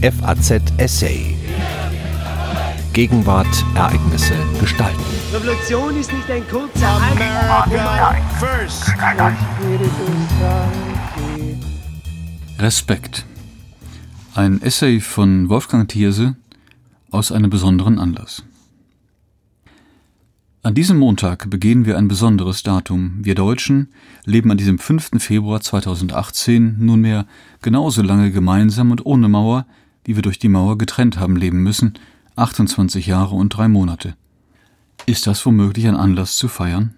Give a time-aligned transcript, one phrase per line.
[0.00, 1.34] FAZ Essay.
[2.92, 5.02] Gegenwart, Ereignisse, Gestalten.
[5.32, 7.00] Revolution ist nicht ein kurzer
[8.38, 8.92] first.
[12.60, 13.26] Respekt.
[14.36, 16.36] Ein Essay von Wolfgang Thierse
[17.10, 18.44] aus einem besonderen Anlass.
[20.62, 23.18] An diesem Montag begehen wir ein besonderes Datum.
[23.22, 23.88] Wir Deutschen
[24.24, 25.12] leben an diesem 5.
[25.18, 27.26] Februar 2018 nunmehr
[27.62, 29.66] genauso lange gemeinsam und ohne Mauer,
[30.08, 31.92] wie wir durch die Mauer getrennt haben leben müssen,
[32.34, 34.16] 28 Jahre und drei Monate.
[35.04, 36.94] Ist das womöglich ein Anlass zu feiern?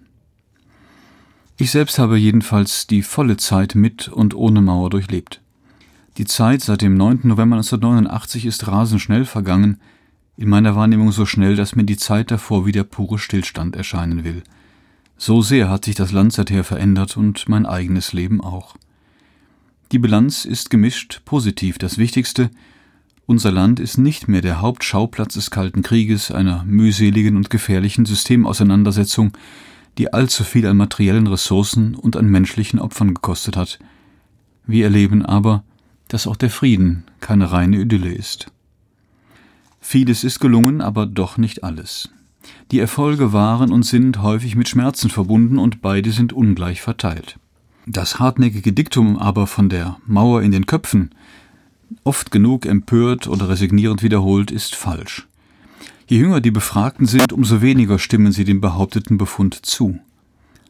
[1.57, 5.41] Ich selbst habe jedenfalls die volle Zeit mit und ohne Mauer durchlebt.
[6.19, 7.23] Die Zeit seit dem 9.
[7.23, 9.81] November 1989 ist rasend schnell vergangen,
[10.37, 14.23] in meiner Wahrnehmung so schnell, dass mir die Zeit davor wie der pure Stillstand erscheinen
[14.23, 14.41] will.
[15.17, 18.77] So sehr hat sich das Land seither verändert und mein eigenes Leben auch.
[19.91, 21.77] Die Bilanz ist gemischt positiv.
[21.77, 22.49] Das Wichtigste,
[23.25, 29.31] unser Land ist nicht mehr der Hauptschauplatz des Kalten Krieges, einer mühseligen und gefährlichen Systemauseinandersetzung,
[29.97, 33.79] die allzu viel an materiellen Ressourcen und an menschlichen Opfern gekostet hat.
[34.65, 35.63] Wir erleben aber,
[36.07, 38.51] dass auch der Frieden keine reine Idylle ist.
[39.79, 42.09] Vieles ist gelungen, aber doch nicht alles.
[42.71, 47.37] Die Erfolge waren und sind häufig mit Schmerzen verbunden und beide sind ungleich verteilt.
[47.85, 51.11] Das hartnäckige Diktum aber von der Mauer in den Köpfen,
[52.03, 55.27] oft genug empört oder resignierend wiederholt, ist falsch.
[56.07, 59.99] Je jünger die Befragten sind, umso weniger stimmen sie dem behaupteten Befund zu.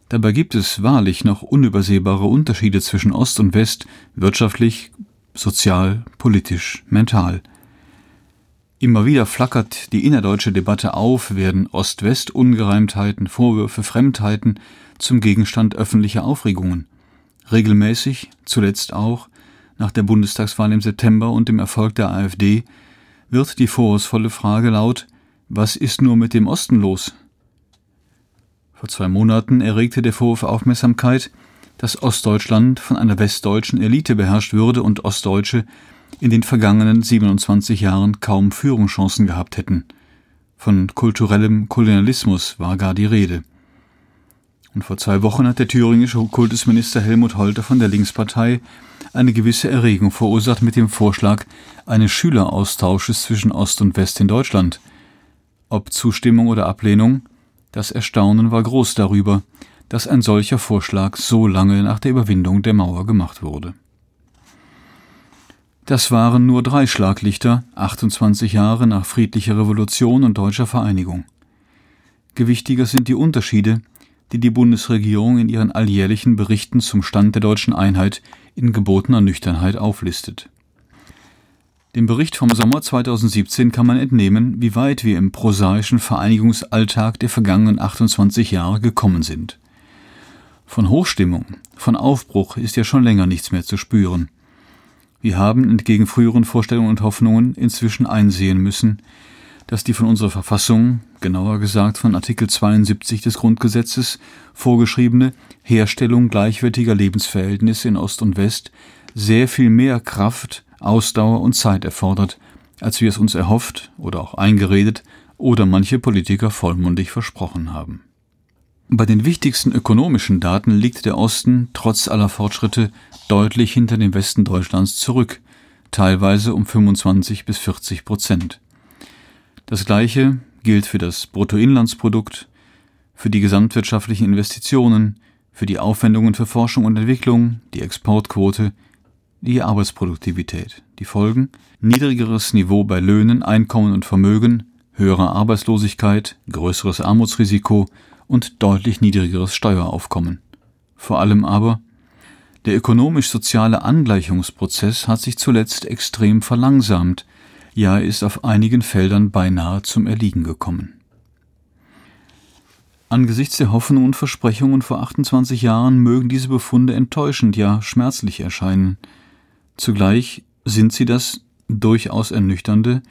[0.09, 4.91] Dabei gibt es wahrlich noch unübersehbare Unterschiede zwischen Ost und West, wirtschaftlich,
[5.33, 7.41] sozial, politisch, mental.
[8.77, 14.59] Immer wieder flackert die innerdeutsche Debatte auf, werden Ost-West-Ungereimtheiten, Vorwürfe, Fremdheiten
[14.97, 16.87] zum Gegenstand öffentlicher Aufregungen.
[17.51, 19.29] Regelmäßig, zuletzt auch,
[19.81, 22.63] nach der Bundestagswahl im September und dem Erfolg der AfD,
[23.31, 25.07] wird die vorwurfsvolle Frage laut,
[25.49, 27.15] was ist nur mit dem Osten los?
[28.73, 31.31] Vor zwei Monaten erregte der Vorwurf Aufmerksamkeit,
[31.77, 35.65] dass Ostdeutschland von einer westdeutschen Elite beherrscht würde und Ostdeutsche
[36.19, 39.85] in den vergangenen 27 Jahren kaum Führungschancen gehabt hätten.
[40.57, 43.43] Von kulturellem Kolonialismus war gar die Rede.
[44.73, 48.61] Und vor zwei Wochen hat der thüringische Kultusminister Helmut Holter von der Linkspartei
[49.13, 51.45] eine gewisse Erregung verursacht mit dem Vorschlag
[51.85, 54.79] eines Schüleraustausches zwischen Ost und West in Deutschland.
[55.67, 57.23] Ob Zustimmung oder Ablehnung,
[57.71, 59.41] das Erstaunen war groß darüber,
[59.89, 63.73] dass ein solcher Vorschlag so lange nach der Überwindung der Mauer gemacht wurde.
[65.85, 71.25] Das waren nur drei Schlaglichter, 28 Jahre nach friedlicher Revolution und deutscher Vereinigung.
[72.35, 73.81] Gewichtiger sind die Unterschiede,
[74.31, 78.21] die die Bundesregierung in ihren alljährlichen Berichten zum Stand der deutschen Einheit
[78.55, 80.49] in gebotener Nüchternheit auflistet.
[81.95, 87.27] Dem Bericht vom Sommer 2017 kann man entnehmen, wie weit wir im prosaischen Vereinigungsalltag der
[87.27, 89.59] vergangenen 28 Jahre gekommen sind.
[90.65, 94.29] Von Hochstimmung, von Aufbruch ist ja schon länger nichts mehr zu spüren.
[95.19, 99.01] Wir haben entgegen früheren Vorstellungen und Hoffnungen inzwischen einsehen müssen,
[99.71, 104.19] dass die von unserer Verfassung, genauer gesagt von Artikel 72 des Grundgesetzes,
[104.53, 105.31] vorgeschriebene
[105.63, 108.73] Herstellung gleichwertiger Lebensverhältnisse in Ost und West
[109.15, 112.37] sehr viel mehr Kraft, Ausdauer und Zeit erfordert,
[112.81, 115.03] als wir es uns erhofft oder auch eingeredet
[115.37, 118.01] oder manche Politiker vollmundig versprochen haben.
[118.89, 122.91] Bei den wichtigsten ökonomischen Daten liegt der Osten trotz aller Fortschritte
[123.29, 125.39] deutlich hinter dem Westen Deutschlands zurück,
[125.91, 128.59] teilweise um 25 bis 40 Prozent.
[129.71, 132.49] Das Gleiche gilt für das Bruttoinlandsprodukt,
[133.15, 135.17] für die gesamtwirtschaftlichen Investitionen,
[135.53, 138.73] für die Aufwendungen für Forschung und Entwicklung, die Exportquote,
[139.39, 140.83] die Arbeitsproduktivität.
[140.99, 141.51] Die Folgen?
[141.79, 147.85] Niedrigeres Niveau bei Löhnen, Einkommen und Vermögen, höhere Arbeitslosigkeit, größeres Armutsrisiko,
[148.27, 150.41] und deutlich niedrigeres Steueraufkommen.
[150.97, 151.79] Vor allem aber
[152.65, 157.25] der ökonomisch-soziale Angleichungsprozess hat sich zuletzt extrem verlangsamt,
[157.73, 160.93] ja ist auf einigen Feldern beinahe zum Erliegen gekommen.
[163.09, 168.97] Angesichts der Hoffnungen und Versprechungen vor 28 Jahren mögen diese Befunde enttäuschend, ja schmerzlich erscheinen.
[169.75, 173.01] Zugleich sind sie das durchaus ernüchternde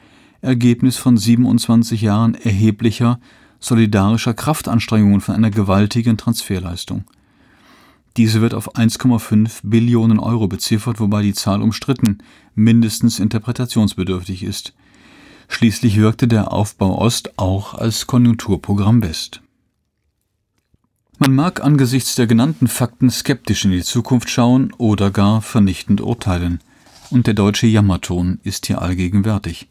[0.41, 3.19] Ergebnis von 27 Jahren erheblicher
[3.59, 7.05] solidarischer Kraftanstrengungen von einer gewaltigen Transferleistung.
[8.17, 12.19] Diese wird auf 1,5 Billionen Euro beziffert, wobei die Zahl umstritten,
[12.55, 14.73] mindestens interpretationsbedürftig ist.
[15.47, 19.41] Schließlich wirkte der Aufbau Ost auch als Konjunkturprogramm West.
[21.19, 26.59] Man mag angesichts der genannten Fakten skeptisch in die Zukunft schauen oder gar vernichtend urteilen.
[27.11, 29.67] und der deutsche Jammerton ist hier allgegenwärtig.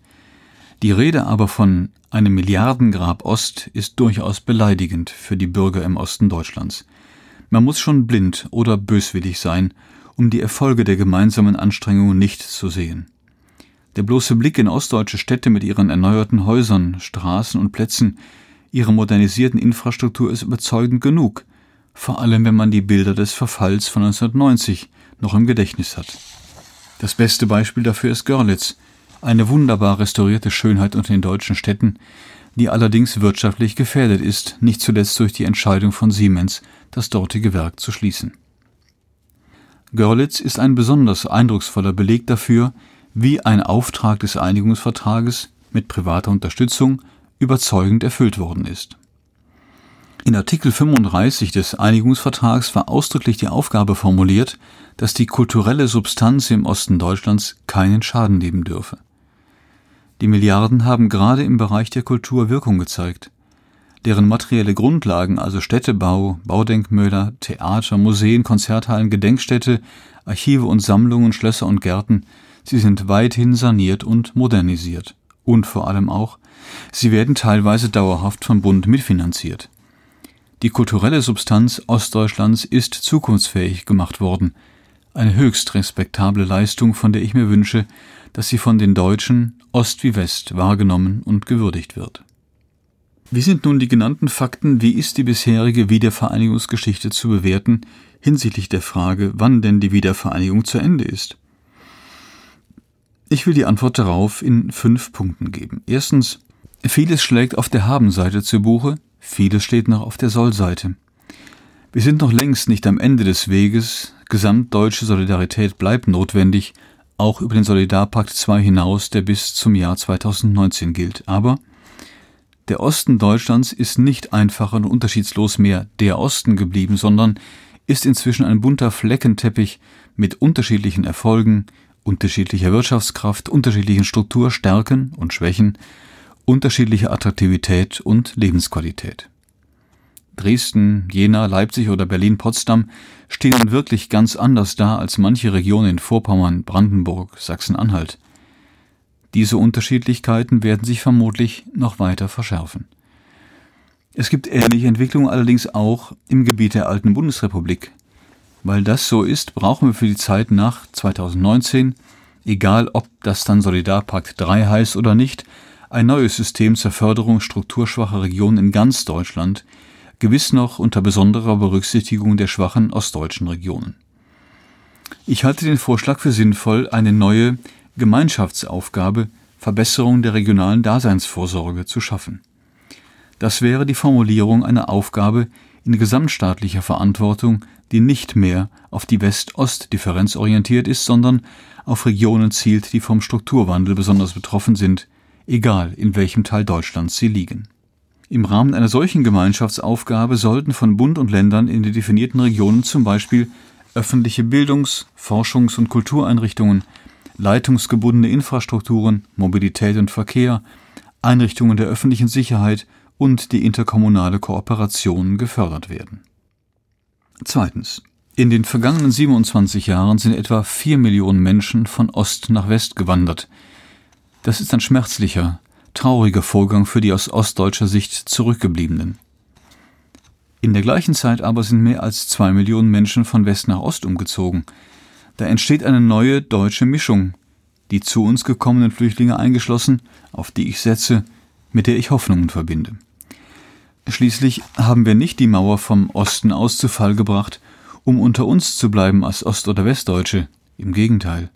[0.82, 6.28] Die Rede aber von einem Milliardengrab Ost ist durchaus beleidigend für die Bürger im Osten
[6.28, 6.84] Deutschlands.
[7.50, 9.74] Man muss schon blind oder böswillig sein,
[10.14, 13.06] um die Erfolge der gemeinsamen Anstrengungen nicht zu sehen.
[13.96, 18.18] Der bloße Blick in ostdeutsche Städte mit ihren erneuerten Häusern, Straßen und Plätzen,
[18.70, 21.44] ihrer modernisierten Infrastruktur ist überzeugend genug,
[21.92, 24.88] vor allem wenn man die Bilder des Verfalls von 1990
[25.20, 26.18] noch im Gedächtnis hat.
[27.00, 28.76] Das beste Beispiel dafür ist Görlitz,
[29.22, 31.96] eine wunderbar restaurierte Schönheit unter den deutschen Städten,
[32.54, 37.80] die allerdings wirtschaftlich gefährdet ist, nicht zuletzt durch die Entscheidung von Siemens, das dortige Werk
[37.80, 38.32] zu schließen.
[39.92, 42.72] Görlitz ist ein besonders eindrucksvoller Beleg dafür,
[43.14, 47.02] wie ein Auftrag des Einigungsvertrages mit privater Unterstützung
[47.38, 48.96] überzeugend erfüllt worden ist.
[50.24, 54.58] In Artikel 35 des Einigungsvertrags war ausdrücklich die Aufgabe formuliert,
[54.96, 58.98] dass die kulturelle Substanz im Osten Deutschlands keinen Schaden nehmen dürfe.
[60.20, 63.30] Die Milliarden haben gerade im Bereich der Kultur Wirkung gezeigt.
[64.04, 69.80] Deren materielle Grundlagen, also Städtebau, Baudenkmäler, Theater, Museen, Konzerthallen, Gedenkstätte,
[70.26, 72.26] Archive und Sammlungen, Schlösser und Gärten,
[72.64, 75.14] sie sind weithin saniert und modernisiert.
[75.44, 76.38] Und vor allem auch,
[76.92, 79.70] sie werden teilweise dauerhaft vom Bund mitfinanziert.
[80.62, 84.54] Die kulturelle Substanz Ostdeutschlands ist zukunftsfähig gemacht worden.
[85.14, 87.86] Eine höchst respektable Leistung, von der ich mir wünsche,
[88.32, 92.24] dass sie von den Deutschen Ost wie West wahrgenommen und gewürdigt wird.
[93.30, 97.82] Wie sind nun die genannten Fakten, wie ist die bisherige Wiedervereinigungsgeschichte zu bewerten
[98.20, 101.38] hinsichtlich der Frage, wann denn die Wiedervereinigung zu Ende ist?
[103.28, 105.82] Ich will die Antwort darauf in fünf Punkten geben.
[105.86, 106.40] Erstens,
[106.84, 110.96] vieles schlägt auf der Habenseite zu Buche, Vieles steht noch auf der Sollseite.
[111.92, 114.14] Wir sind noch längst nicht am Ende des Weges.
[114.28, 116.72] Gesamtdeutsche Solidarität bleibt notwendig,
[117.20, 121.22] auch über den Solidarpakt II hinaus, der bis zum Jahr 2019 gilt.
[121.26, 121.58] Aber
[122.68, 127.38] der Osten Deutschlands ist nicht einfach und unterschiedslos mehr der Osten geblieben, sondern
[127.86, 129.80] ist inzwischen ein bunter Fleckenteppich
[130.16, 131.66] mit unterschiedlichen Erfolgen,
[132.04, 135.76] unterschiedlicher Wirtschaftskraft, unterschiedlichen Strukturstärken und Schwächen,
[136.44, 139.28] unterschiedliche Attraktivität und Lebensqualität.
[140.40, 142.90] Dresden, Jena, Leipzig oder Berlin-Potsdam
[143.28, 148.18] stehen nun wirklich ganz anders da als manche Regionen in Vorpommern, Brandenburg, Sachsen-Anhalt.
[149.34, 152.86] Diese Unterschiedlichkeiten werden sich vermutlich noch weiter verschärfen.
[154.14, 157.92] Es gibt ähnliche Entwicklungen allerdings auch im Gebiet der alten Bundesrepublik.
[158.64, 161.94] Weil das so ist, brauchen wir für die Zeit nach 2019,
[162.44, 165.44] egal ob das dann Solidarpakt 3 heißt oder nicht,
[165.90, 169.64] ein neues System zur Förderung strukturschwacher Regionen in ganz Deutschland,
[170.20, 173.96] gewiss noch unter besonderer Berücksichtigung der schwachen ostdeutschen Regionen.
[175.26, 177.58] Ich halte den Vorschlag für sinnvoll, eine neue
[177.96, 179.28] Gemeinschaftsaufgabe
[179.58, 182.40] Verbesserung der regionalen Daseinsvorsorge zu schaffen.
[183.38, 185.48] Das wäre die Formulierung einer Aufgabe
[185.84, 191.42] in gesamtstaatlicher Verantwortung, die nicht mehr auf die West-Ost-Differenz orientiert ist, sondern
[191.84, 195.08] auf Regionen zielt, die vom Strukturwandel besonders betroffen sind,
[195.46, 197.68] egal in welchem Teil Deutschlands sie liegen.
[198.32, 203.02] Im Rahmen einer solchen Gemeinschaftsaufgabe sollten von Bund und Ländern in den definierten Regionen zum
[203.02, 203.50] Beispiel
[203.94, 206.84] öffentliche Bildungs-, Forschungs- und Kultureinrichtungen,
[207.38, 210.62] leitungsgebundene Infrastrukturen, Mobilität und Verkehr,
[211.22, 212.86] Einrichtungen der öffentlichen Sicherheit
[213.18, 216.20] und die interkommunale Kooperation gefördert werden.
[217.44, 218.00] Zweitens.
[218.36, 223.48] In den vergangenen 27 Jahren sind etwa 4 Millionen Menschen von Ost nach West gewandert,
[224.44, 225.60] das ist ein schmerzlicher,
[225.94, 229.18] trauriger Vorgang für die aus ostdeutscher Sicht Zurückgebliebenen.
[230.60, 234.04] In der gleichen Zeit aber sind mehr als zwei Millionen Menschen von West nach Ost
[234.04, 234.64] umgezogen.
[235.36, 237.34] Da entsteht eine neue deutsche Mischung,
[237.90, 241.24] die zu uns gekommenen Flüchtlinge eingeschlossen, auf die ich setze,
[241.72, 242.92] mit der ich Hoffnungen verbinde.
[244.06, 247.60] Schließlich haben wir nicht die Mauer vom Osten aus zu Fall gebracht,
[248.04, 250.48] um unter uns zu bleiben als Ost- oder Westdeutsche.
[250.78, 251.50] Im Gegenteil.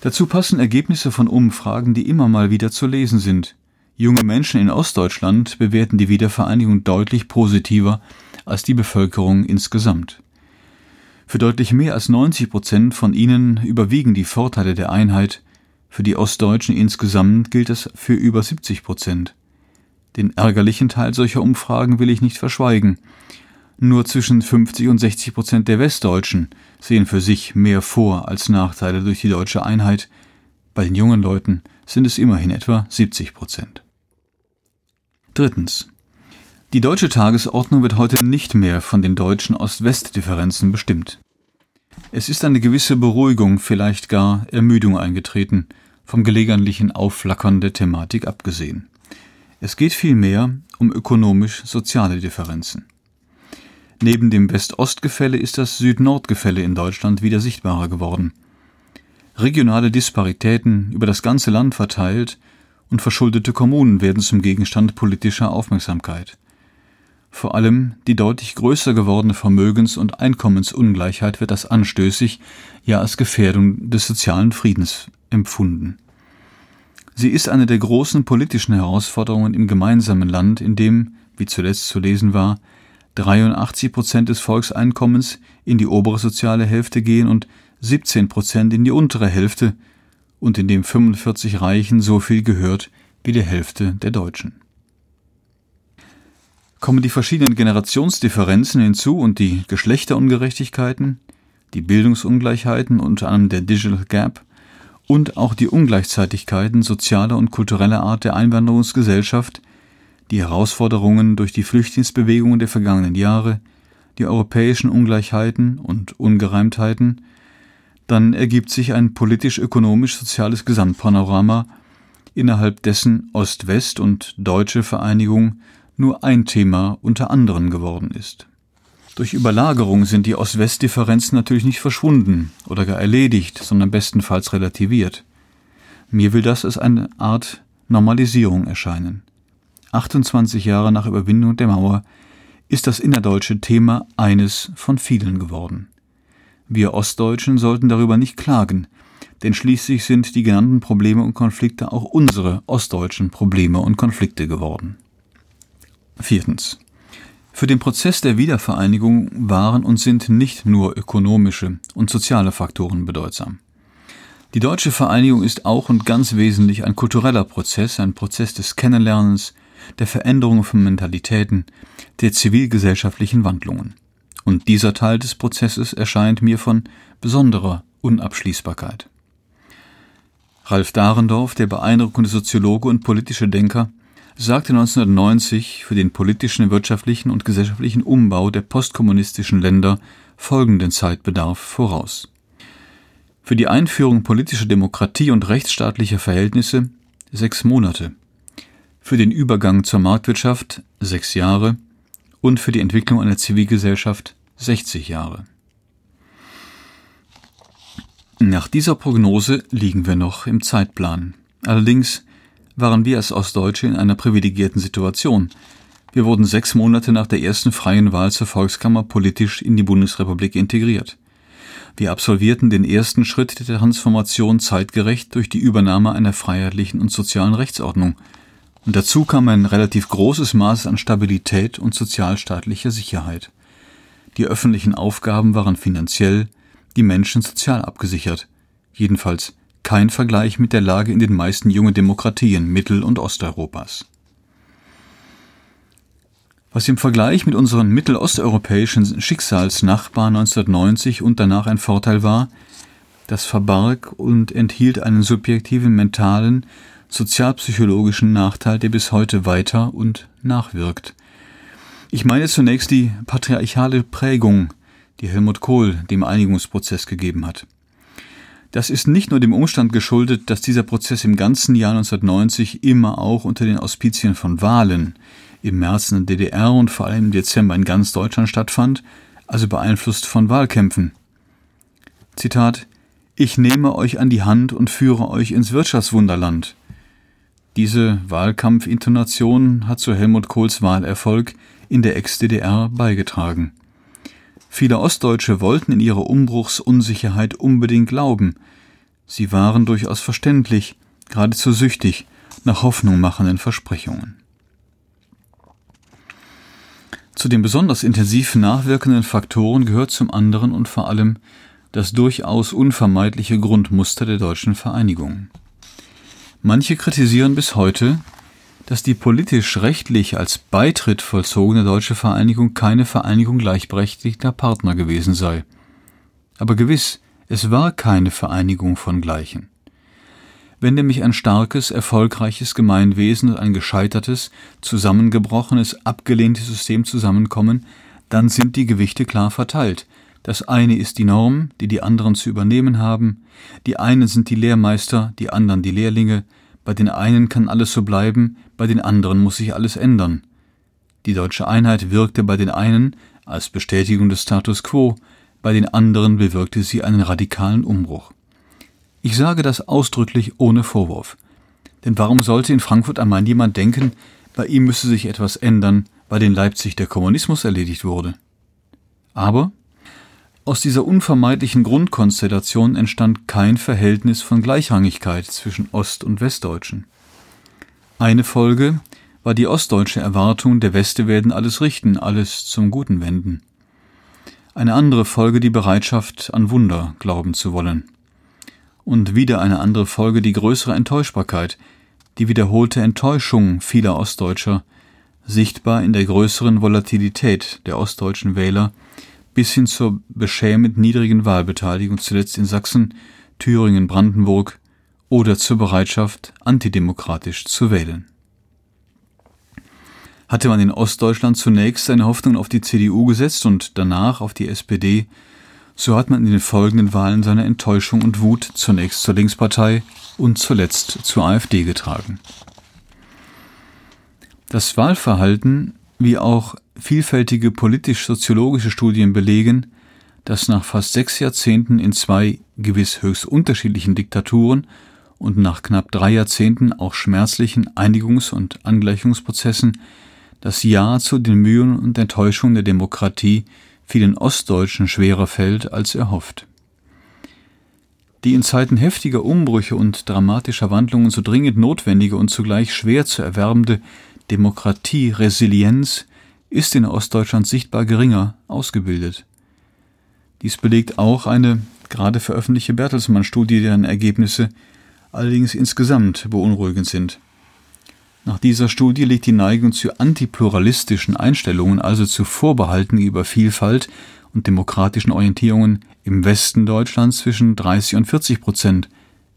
[0.00, 3.54] Dazu passen Ergebnisse von Umfragen, die immer mal wieder zu lesen sind.
[3.96, 8.00] Junge Menschen in Ostdeutschland bewerten die Wiedervereinigung deutlich positiver
[8.46, 10.22] als die Bevölkerung insgesamt.
[11.26, 15.42] Für deutlich mehr als 90 Prozent von ihnen überwiegen die Vorteile der Einheit,
[15.90, 19.34] für die Ostdeutschen insgesamt gilt das für über 70 Prozent.
[20.16, 22.98] Den ärgerlichen Teil solcher Umfragen will ich nicht verschweigen.
[23.76, 26.48] Nur zwischen 50 und 60 Prozent der Westdeutschen
[26.80, 30.08] sehen für sich mehr Vor- als Nachteile durch die deutsche Einheit.
[30.74, 33.82] Bei den jungen Leuten sind es immerhin etwa 70 Prozent.
[35.34, 35.88] Drittens.
[36.72, 41.18] Die deutsche Tagesordnung wird heute nicht mehr von den deutschen Ost-West-Differenzen bestimmt.
[42.12, 45.68] Es ist eine gewisse Beruhigung, vielleicht gar Ermüdung eingetreten,
[46.04, 48.88] vom gelegentlichen Aufflackern der Thematik abgesehen.
[49.60, 52.86] Es geht vielmehr um ökonomisch-soziale Differenzen.
[54.02, 58.32] Neben dem West-Ost-Gefälle ist das Süd-Nord-Gefälle in Deutschland wieder sichtbarer geworden.
[59.36, 62.38] Regionale Disparitäten über das ganze Land verteilt
[62.90, 66.38] und verschuldete Kommunen werden zum Gegenstand politischer Aufmerksamkeit.
[67.30, 72.40] Vor allem die deutlich größer gewordene Vermögens- und Einkommensungleichheit wird als anstößig,
[72.84, 75.98] ja als Gefährdung des sozialen Friedens empfunden.
[77.14, 82.00] Sie ist eine der großen politischen Herausforderungen im gemeinsamen Land, in dem, wie zuletzt zu
[82.00, 82.58] lesen war,
[83.14, 87.46] 83 Prozent des Volkseinkommens in die obere soziale Hälfte gehen und
[87.80, 89.74] 17 Prozent in die untere Hälfte
[90.38, 92.90] und in dem 45 Reichen so viel gehört
[93.24, 94.54] wie die Hälfte der Deutschen.
[96.80, 101.20] Kommen die verschiedenen Generationsdifferenzen hinzu und die Geschlechterungerechtigkeiten,
[101.74, 104.42] die Bildungsungleichheiten, unter anderem der Digital Gap,
[105.06, 109.60] und auch die Ungleichzeitigkeiten sozialer und kultureller Art der Einwanderungsgesellschaft,
[110.30, 113.60] die Herausforderungen durch die Flüchtlingsbewegungen der vergangenen Jahre,
[114.18, 117.22] die europäischen Ungleichheiten und Ungereimtheiten,
[118.06, 121.66] dann ergibt sich ein politisch-ökonomisch-soziales Gesamtpanorama,
[122.34, 125.60] innerhalb dessen Ost-West und deutsche Vereinigung
[125.96, 128.46] nur ein Thema unter anderen geworden ist.
[129.16, 135.24] Durch Überlagerung sind die Ost-West-Differenzen natürlich nicht verschwunden oder gar erledigt, sondern bestenfalls relativiert.
[136.10, 139.22] Mir will das als eine Art Normalisierung erscheinen.
[139.92, 142.04] 28 Jahre nach Überwindung der Mauer
[142.68, 145.88] ist das innerdeutsche Thema eines von vielen geworden.
[146.68, 148.86] Wir Ostdeutschen sollten darüber nicht klagen,
[149.42, 154.98] denn schließlich sind die genannten Probleme und Konflikte auch unsere ostdeutschen Probleme und Konflikte geworden.
[156.20, 156.78] Viertens.
[157.52, 163.58] Für den Prozess der Wiedervereinigung waren und sind nicht nur ökonomische und soziale Faktoren bedeutsam.
[164.54, 169.54] Die deutsche Vereinigung ist auch und ganz wesentlich ein kultureller Prozess, ein Prozess des Kennenlernens,
[169.98, 171.64] der Veränderung von Mentalitäten,
[172.20, 173.94] der zivilgesellschaftlichen Wandlungen.
[174.44, 176.84] Und dieser Teil des Prozesses erscheint mir von
[177.20, 179.08] besonderer Unabschließbarkeit.
[180.64, 183.90] Ralf Dahrendorf, der beeindruckende Soziologe und politische Denker,
[184.36, 189.98] sagte 1990 für den politischen, wirtschaftlichen und gesellschaftlichen Umbau der postkommunistischen Länder
[190.36, 192.28] folgenden Zeitbedarf voraus.
[193.42, 196.88] Für die Einführung politischer Demokratie und rechtsstaatlicher Verhältnisse
[197.32, 198.12] sechs Monate,
[199.00, 201.76] für den Übergang zur Marktwirtschaft sechs Jahre
[202.40, 205.44] und für die Entwicklung einer Zivilgesellschaft 60 Jahre.
[208.38, 211.34] Nach dieser Prognose liegen wir noch im Zeitplan.
[211.66, 212.24] Allerdings
[212.76, 215.50] waren wir als Ostdeutsche in einer privilegierten Situation.
[216.12, 220.56] Wir wurden sechs Monate nach der ersten freien Wahl zur Volkskammer politisch in die Bundesrepublik
[220.56, 221.18] integriert.
[221.96, 227.54] Wir absolvierten den ersten Schritt der Transformation zeitgerecht durch die Übernahme einer freiheitlichen und sozialen
[227.54, 228.16] Rechtsordnung–
[228.86, 233.50] und dazu kam ein relativ großes Maß an Stabilität und sozialstaatlicher Sicherheit.
[234.36, 236.48] Die öffentlichen Aufgaben waren finanziell,
[236.96, 238.48] die Menschen sozial abgesichert.
[238.92, 244.06] Jedenfalls kein Vergleich mit der Lage in den meisten jungen Demokratien Mittel- und Osteuropas.
[246.72, 252.48] Was im Vergleich mit unseren mittelosteuropäischen Schicksalsnachbarn 1990 und danach ein Vorteil war,
[253.26, 256.66] das verbarg und enthielt einen subjektiven mentalen
[257.10, 261.14] sozialpsychologischen Nachteil, der bis heute weiter und nachwirkt.
[262.10, 264.72] Ich meine zunächst die patriarchale Prägung,
[265.20, 267.66] die Helmut Kohl dem Einigungsprozess gegeben hat.
[268.72, 273.18] Das ist nicht nur dem Umstand geschuldet, dass dieser Prozess im ganzen Jahr 1990 immer
[273.18, 275.14] auch unter den Auspizien von Wahlen
[275.62, 279.02] im März in der DDR und vor allem im Dezember in ganz Deutschland stattfand,
[279.46, 281.12] also beeinflusst von Wahlkämpfen.
[282.36, 282.86] Zitat
[283.34, 286.76] Ich nehme euch an die Hand und führe euch ins Wirtschaftswunderland.
[287.76, 291.54] Diese Wahlkampfintonation hat zu Helmut Kohls Wahlerfolg
[291.88, 293.72] in der Ex-DDR beigetragen.
[294.68, 298.54] Viele Ostdeutsche wollten in ihrer Umbruchsunsicherheit unbedingt glauben.
[299.26, 300.96] Sie waren durchaus verständlich,
[301.28, 302.26] geradezu süchtig
[302.64, 304.36] nach hoffnungmachenden Versprechungen.
[307.34, 311.38] Zu den besonders intensiv nachwirkenden Faktoren gehört zum anderen und vor allem
[311.92, 315.48] das durchaus unvermeidliche Grundmuster der deutschen Vereinigung.
[316.62, 318.20] Manche kritisieren bis heute,
[318.84, 325.64] dass die politisch-rechtlich als Beitritt vollzogene deutsche Vereinigung keine Vereinigung gleichberechtigter Partner gewesen sei.
[326.58, 329.70] Aber gewiss, es war keine Vereinigung von Gleichen.
[330.80, 334.50] Wenn nämlich ein starkes, erfolgreiches Gemeinwesen und ein gescheitertes,
[334.82, 337.86] zusammengebrochenes, abgelehntes System zusammenkommen,
[338.28, 340.06] dann sind die Gewichte klar verteilt,
[340.42, 343.44] Das eine ist die Norm, die die anderen zu übernehmen haben,
[343.86, 346.44] die einen sind die Lehrmeister, die anderen die Lehrlinge,
[346.84, 350.42] bei den einen kann alles so bleiben, bei den anderen muss sich alles ändern.
[351.26, 355.16] Die deutsche Einheit wirkte bei den einen als Bestätigung des Status quo,
[355.60, 358.32] bei den anderen bewirkte sie einen radikalen Umbruch.
[359.20, 361.36] Ich sage das ausdrücklich ohne Vorwurf.
[362.06, 364.12] Denn warum sollte in Frankfurt am Main jemand denken,
[364.56, 368.34] bei ihm müsse sich etwas ändern, weil in Leipzig der Kommunismus erledigt wurde?
[369.34, 369.72] Aber
[370.70, 377.06] aus dieser unvermeidlichen Grundkonstellation entstand kein Verhältnis von Gleichrangigkeit zwischen Ost- und Westdeutschen.
[378.20, 379.00] Eine Folge
[379.42, 383.62] war die ostdeutsche Erwartung, der Weste werden alles richten, alles zum Guten wenden.
[384.72, 388.08] Eine andere Folge die Bereitschaft, an Wunder glauben zu wollen.
[389.04, 391.78] Und wieder eine andere Folge die größere Enttäuschbarkeit,
[392.38, 394.84] die wiederholte Enttäuschung vieler Ostdeutscher,
[395.44, 398.92] sichtbar in der größeren Volatilität der ostdeutschen Wähler,
[399.54, 403.14] bis hin zur beschämend niedrigen Wahlbeteiligung zuletzt in Sachsen,
[403.58, 404.78] Thüringen, Brandenburg
[405.28, 408.26] oder zur Bereitschaft, antidemokratisch zu wählen.
[410.48, 414.68] Hatte man in Ostdeutschland zunächst seine Hoffnung auf die CDU gesetzt und danach auf die
[414.68, 415.26] SPD,
[415.94, 420.02] so hat man in den folgenden Wahlen seine Enttäuschung und Wut zunächst zur Linkspartei
[420.38, 422.40] und zuletzt zur AfD getragen.
[424.68, 429.86] Das Wahlverhalten wie auch vielfältige politisch-soziologische Studien belegen,
[430.44, 434.86] dass nach fast sechs Jahrzehnten in zwei gewiss höchst unterschiedlichen Diktaturen
[435.38, 439.98] und nach knapp drei Jahrzehnten auch schmerzlichen Einigungs- und Angleichungsprozessen
[440.60, 443.64] das Ja zu den Mühen und Enttäuschungen der Demokratie
[444.04, 446.66] vielen Ostdeutschen schwerer fällt als erhofft.
[448.44, 453.42] Die in Zeiten heftiger Umbrüche und dramatischer Wandlungen so dringend notwendige und zugleich schwer zu
[453.42, 454.00] erwerbende
[454.50, 456.26] Demokratie-Resilienz
[456.70, 459.44] ist in Ostdeutschland sichtbar geringer ausgebildet.
[460.62, 464.68] Dies belegt auch eine gerade veröffentlichte Bertelsmann-Studie, deren Ergebnisse
[465.32, 467.38] allerdings insgesamt beunruhigend sind.
[468.44, 474.08] Nach dieser Studie liegt die Neigung zu antipluralistischen Einstellungen, also zu Vorbehalten über Vielfalt
[474.52, 479.08] und demokratischen Orientierungen im Westen Deutschlands zwischen 30 und 40 Prozent,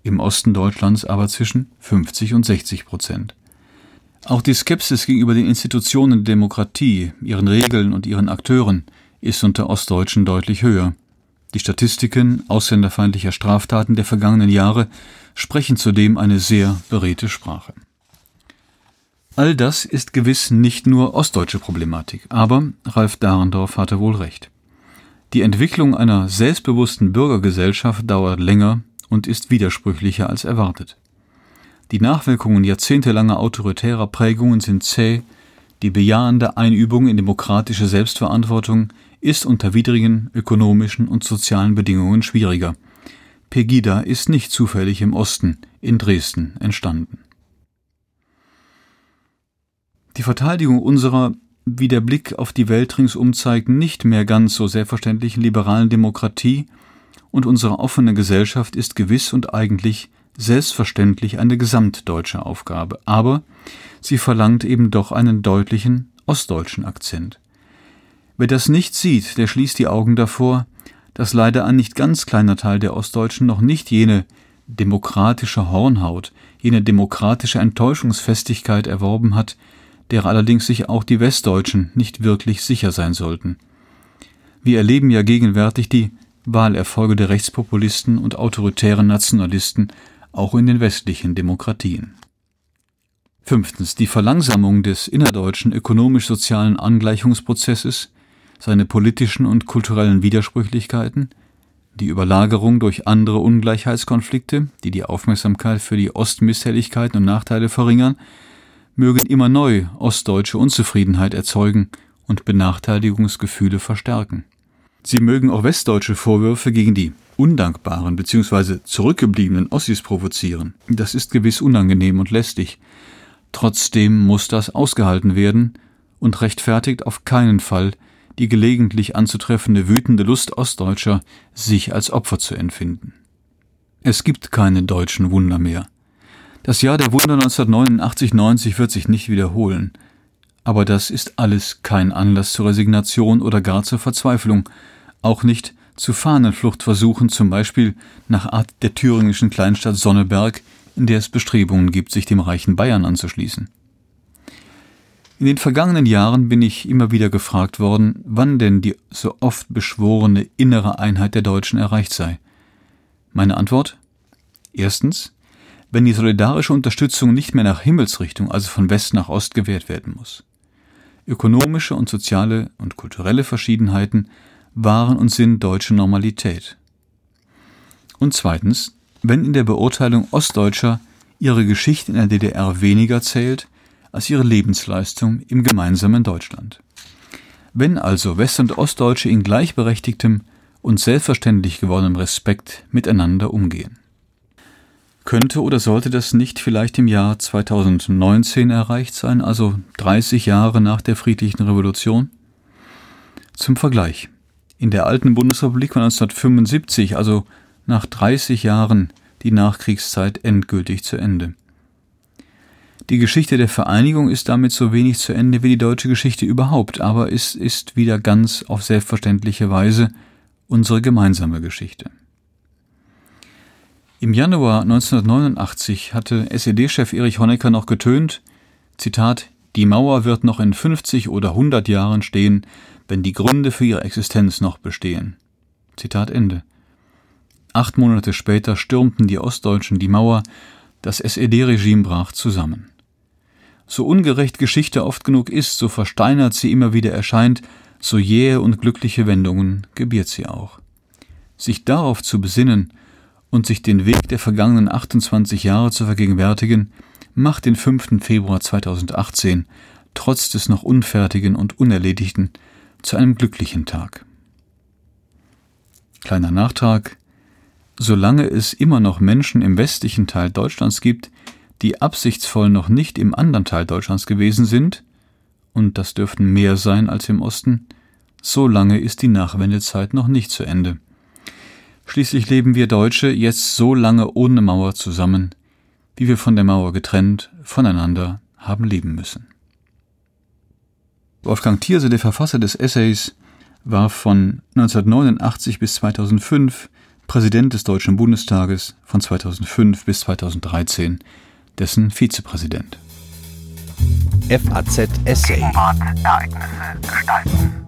[0.03, 3.36] im Osten Deutschlands aber zwischen 50 und 60 Prozent.
[4.25, 8.86] Auch die Skepsis gegenüber den Institutionen der Demokratie, ihren Regeln und ihren Akteuren
[9.19, 10.93] ist unter Ostdeutschen deutlich höher.
[11.53, 14.88] Die Statistiken ausländerfeindlicher Straftaten der vergangenen Jahre
[15.36, 17.73] sprechen zudem eine sehr beredte Sprache.
[19.36, 24.49] All das ist gewiss nicht nur ostdeutsche Problematik, aber Ralf Dahrendorf hatte wohl recht.
[25.33, 30.97] Die Entwicklung einer selbstbewussten Bürgergesellschaft dauert länger und ist widersprüchlicher als erwartet.
[31.91, 35.22] Die Nachwirkungen jahrzehntelanger autoritärer Prägungen sind zäh,
[35.82, 42.76] die bejahende Einübung in demokratische Selbstverantwortung ist unter widrigen ökonomischen und sozialen Bedingungen schwieriger.
[43.50, 47.19] Pegida ist nicht zufällig im Osten, in Dresden, entstanden.
[50.17, 51.34] Die Verteidigung unserer,
[51.65, 56.65] wie der Blick auf die Welt ringsum zeigt, nicht mehr ganz so selbstverständlichen liberalen Demokratie
[57.32, 63.43] und unserer offenen Gesellschaft ist gewiss und eigentlich selbstverständlich eine gesamtdeutsche Aufgabe, aber
[64.02, 67.39] sie verlangt eben doch einen deutlichen ostdeutschen Akzent.
[68.38, 70.65] Wer das nicht sieht, der schließt die Augen davor,
[71.13, 74.26] dass leider ein nicht ganz kleiner Teil der Ostdeutschen noch nicht jene
[74.67, 79.58] demokratische Hornhaut, jene demokratische Enttäuschungsfestigkeit erworben hat,
[80.12, 83.58] der allerdings sich auch die Westdeutschen nicht wirklich sicher sein sollten.
[84.63, 86.12] Wir erleben ja gegenwärtig die
[86.46, 89.89] Wahlerfolge der Rechtspopulisten und autoritären Nationalisten
[90.34, 92.15] auch in den westlichen Demokratien.
[93.43, 93.96] Fünftens.
[93.96, 98.12] Die Verlangsamung des innerdeutschen ökonomisch-sozialen Angleichungsprozesses,
[98.60, 101.30] seine politischen und kulturellen Widersprüchlichkeiten,
[101.96, 108.17] die Überlagerung durch andere Ungleichheitskonflikte, die die Aufmerksamkeit für die Ostmisshelligkeiten und Nachteile verringern,
[108.96, 111.89] mögen immer neu ostdeutsche Unzufriedenheit erzeugen
[112.26, 114.46] und Benachteiligungsgefühle verstärken.
[115.06, 118.80] Sie mögen auch westdeutsche Vorwürfe gegen die undankbaren bzw.
[118.84, 120.76] zurückgebliebenen Ossis provozieren.
[120.88, 122.80] Das ist gewiss unangenehm und lästig.
[123.52, 125.74] Trotzdem muss das ausgehalten werden
[126.20, 127.92] und rechtfertigt auf keinen Fall
[128.39, 131.22] die gelegentlich anzutreffende wütende Lust Ostdeutscher,
[131.54, 133.13] sich als Opfer zu empfinden.
[134.02, 135.88] Es gibt keine deutschen Wunder mehr.
[136.63, 139.92] Das Jahr der Wunder 1989-90 wird sich nicht wiederholen.
[140.63, 144.69] Aber das ist alles kein Anlass zur Resignation oder gar zur Verzweiflung,
[145.21, 147.95] auch nicht zu Fahnenfluchtversuchen, zum Beispiel
[148.28, 150.62] nach Art der thüringischen Kleinstadt Sonneberg,
[150.95, 153.69] in der es Bestrebungen gibt, sich dem reichen Bayern anzuschließen.
[155.39, 159.67] In den vergangenen Jahren bin ich immer wieder gefragt worden, wann denn die so oft
[159.69, 162.39] beschworene innere Einheit der Deutschen erreicht sei.
[163.34, 163.97] Meine Antwort?
[164.71, 165.34] Erstens,
[165.91, 170.13] wenn die solidarische Unterstützung nicht mehr nach Himmelsrichtung, also von West nach Ost gewährt werden
[170.15, 170.43] muss.
[171.27, 174.29] Ökonomische und soziale und kulturelle Verschiedenheiten
[174.75, 176.77] waren und sind deutsche Normalität.
[178.19, 180.99] Und zweitens, wenn in der Beurteilung Ostdeutscher
[181.39, 183.67] ihre Geschichte in der DDR weniger zählt
[184.12, 186.79] als ihre Lebensleistung im gemeinsamen Deutschland.
[187.73, 190.41] Wenn also West- und Ostdeutsche in gleichberechtigtem
[190.81, 193.97] und selbstverständlich gewordenem Respekt miteinander umgehen.
[195.25, 201.01] Könnte oder sollte das nicht vielleicht im Jahr 2019 erreicht sein, also 30 Jahre nach
[201.01, 202.29] der friedlichen Revolution?
[203.53, 204.29] Zum Vergleich.
[204.77, 207.45] In der alten Bundesrepublik war 1975, also
[207.86, 211.53] nach 30 Jahren, die Nachkriegszeit endgültig zu Ende.
[213.09, 216.99] Die Geschichte der Vereinigung ist damit so wenig zu Ende wie die deutsche Geschichte überhaupt,
[216.99, 220.09] aber es ist wieder ganz auf selbstverständliche Weise
[220.67, 222.09] unsere gemeinsame Geschichte.
[224.23, 228.41] Im Januar 1989 hatte SED-Chef Erich Honecker noch getönt,
[228.95, 232.65] Zitat, die Mauer wird noch in 50 oder 100 Jahren stehen,
[233.09, 235.36] wenn die Gründe für ihre Existenz noch bestehen.
[235.97, 236.63] Zitat Ende.
[237.73, 240.43] Acht Monate später stürmten die Ostdeutschen die Mauer,
[241.01, 242.91] das SED-Regime brach zusammen.
[243.88, 247.62] So ungerecht Geschichte oft genug ist, so versteinert sie immer wieder erscheint,
[247.99, 250.79] so jähe und glückliche Wendungen gebiert sie auch.
[251.57, 252.93] Sich darauf zu besinnen,
[253.54, 256.92] und sich den Weg der vergangenen 28 Jahre zu vergegenwärtigen,
[257.36, 258.20] macht den 5.
[258.20, 259.68] Februar 2018
[260.16, 262.50] trotz des noch Unfertigen und Unerledigten
[263.04, 264.26] zu einem glücklichen Tag.
[266.22, 267.18] Kleiner Nachtrag.
[268.00, 271.30] Solange es immer noch Menschen im westlichen Teil Deutschlands gibt,
[271.84, 275.04] die absichtsvoll noch nicht im anderen Teil Deutschlands gewesen sind,
[275.74, 277.86] und das dürften mehr sein als im Osten,
[278.42, 280.98] so lange ist die Nachwendezeit noch nicht zu Ende.
[282.06, 285.52] Schließlich leben wir Deutsche jetzt so lange ohne Mauer zusammen,
[286.16, 289.48] wie wir von der Mauer getrennt voneinander haben leben müssen.
[291.44, 293.36] Wolfgang Thierse, der Verfasser des Essays,
[293.84, 296.89] war von 1989 bis 2005
[297.28, 301.20] Präsident des Deutschen Bundestages, von 2005 bis 2013
[301.78, 302.98] dessen Vizepräsident.
[304.50, 305.56] FAZ Essay.
[305.56, 307.83] Gegenwart, Ereignisse gestalten.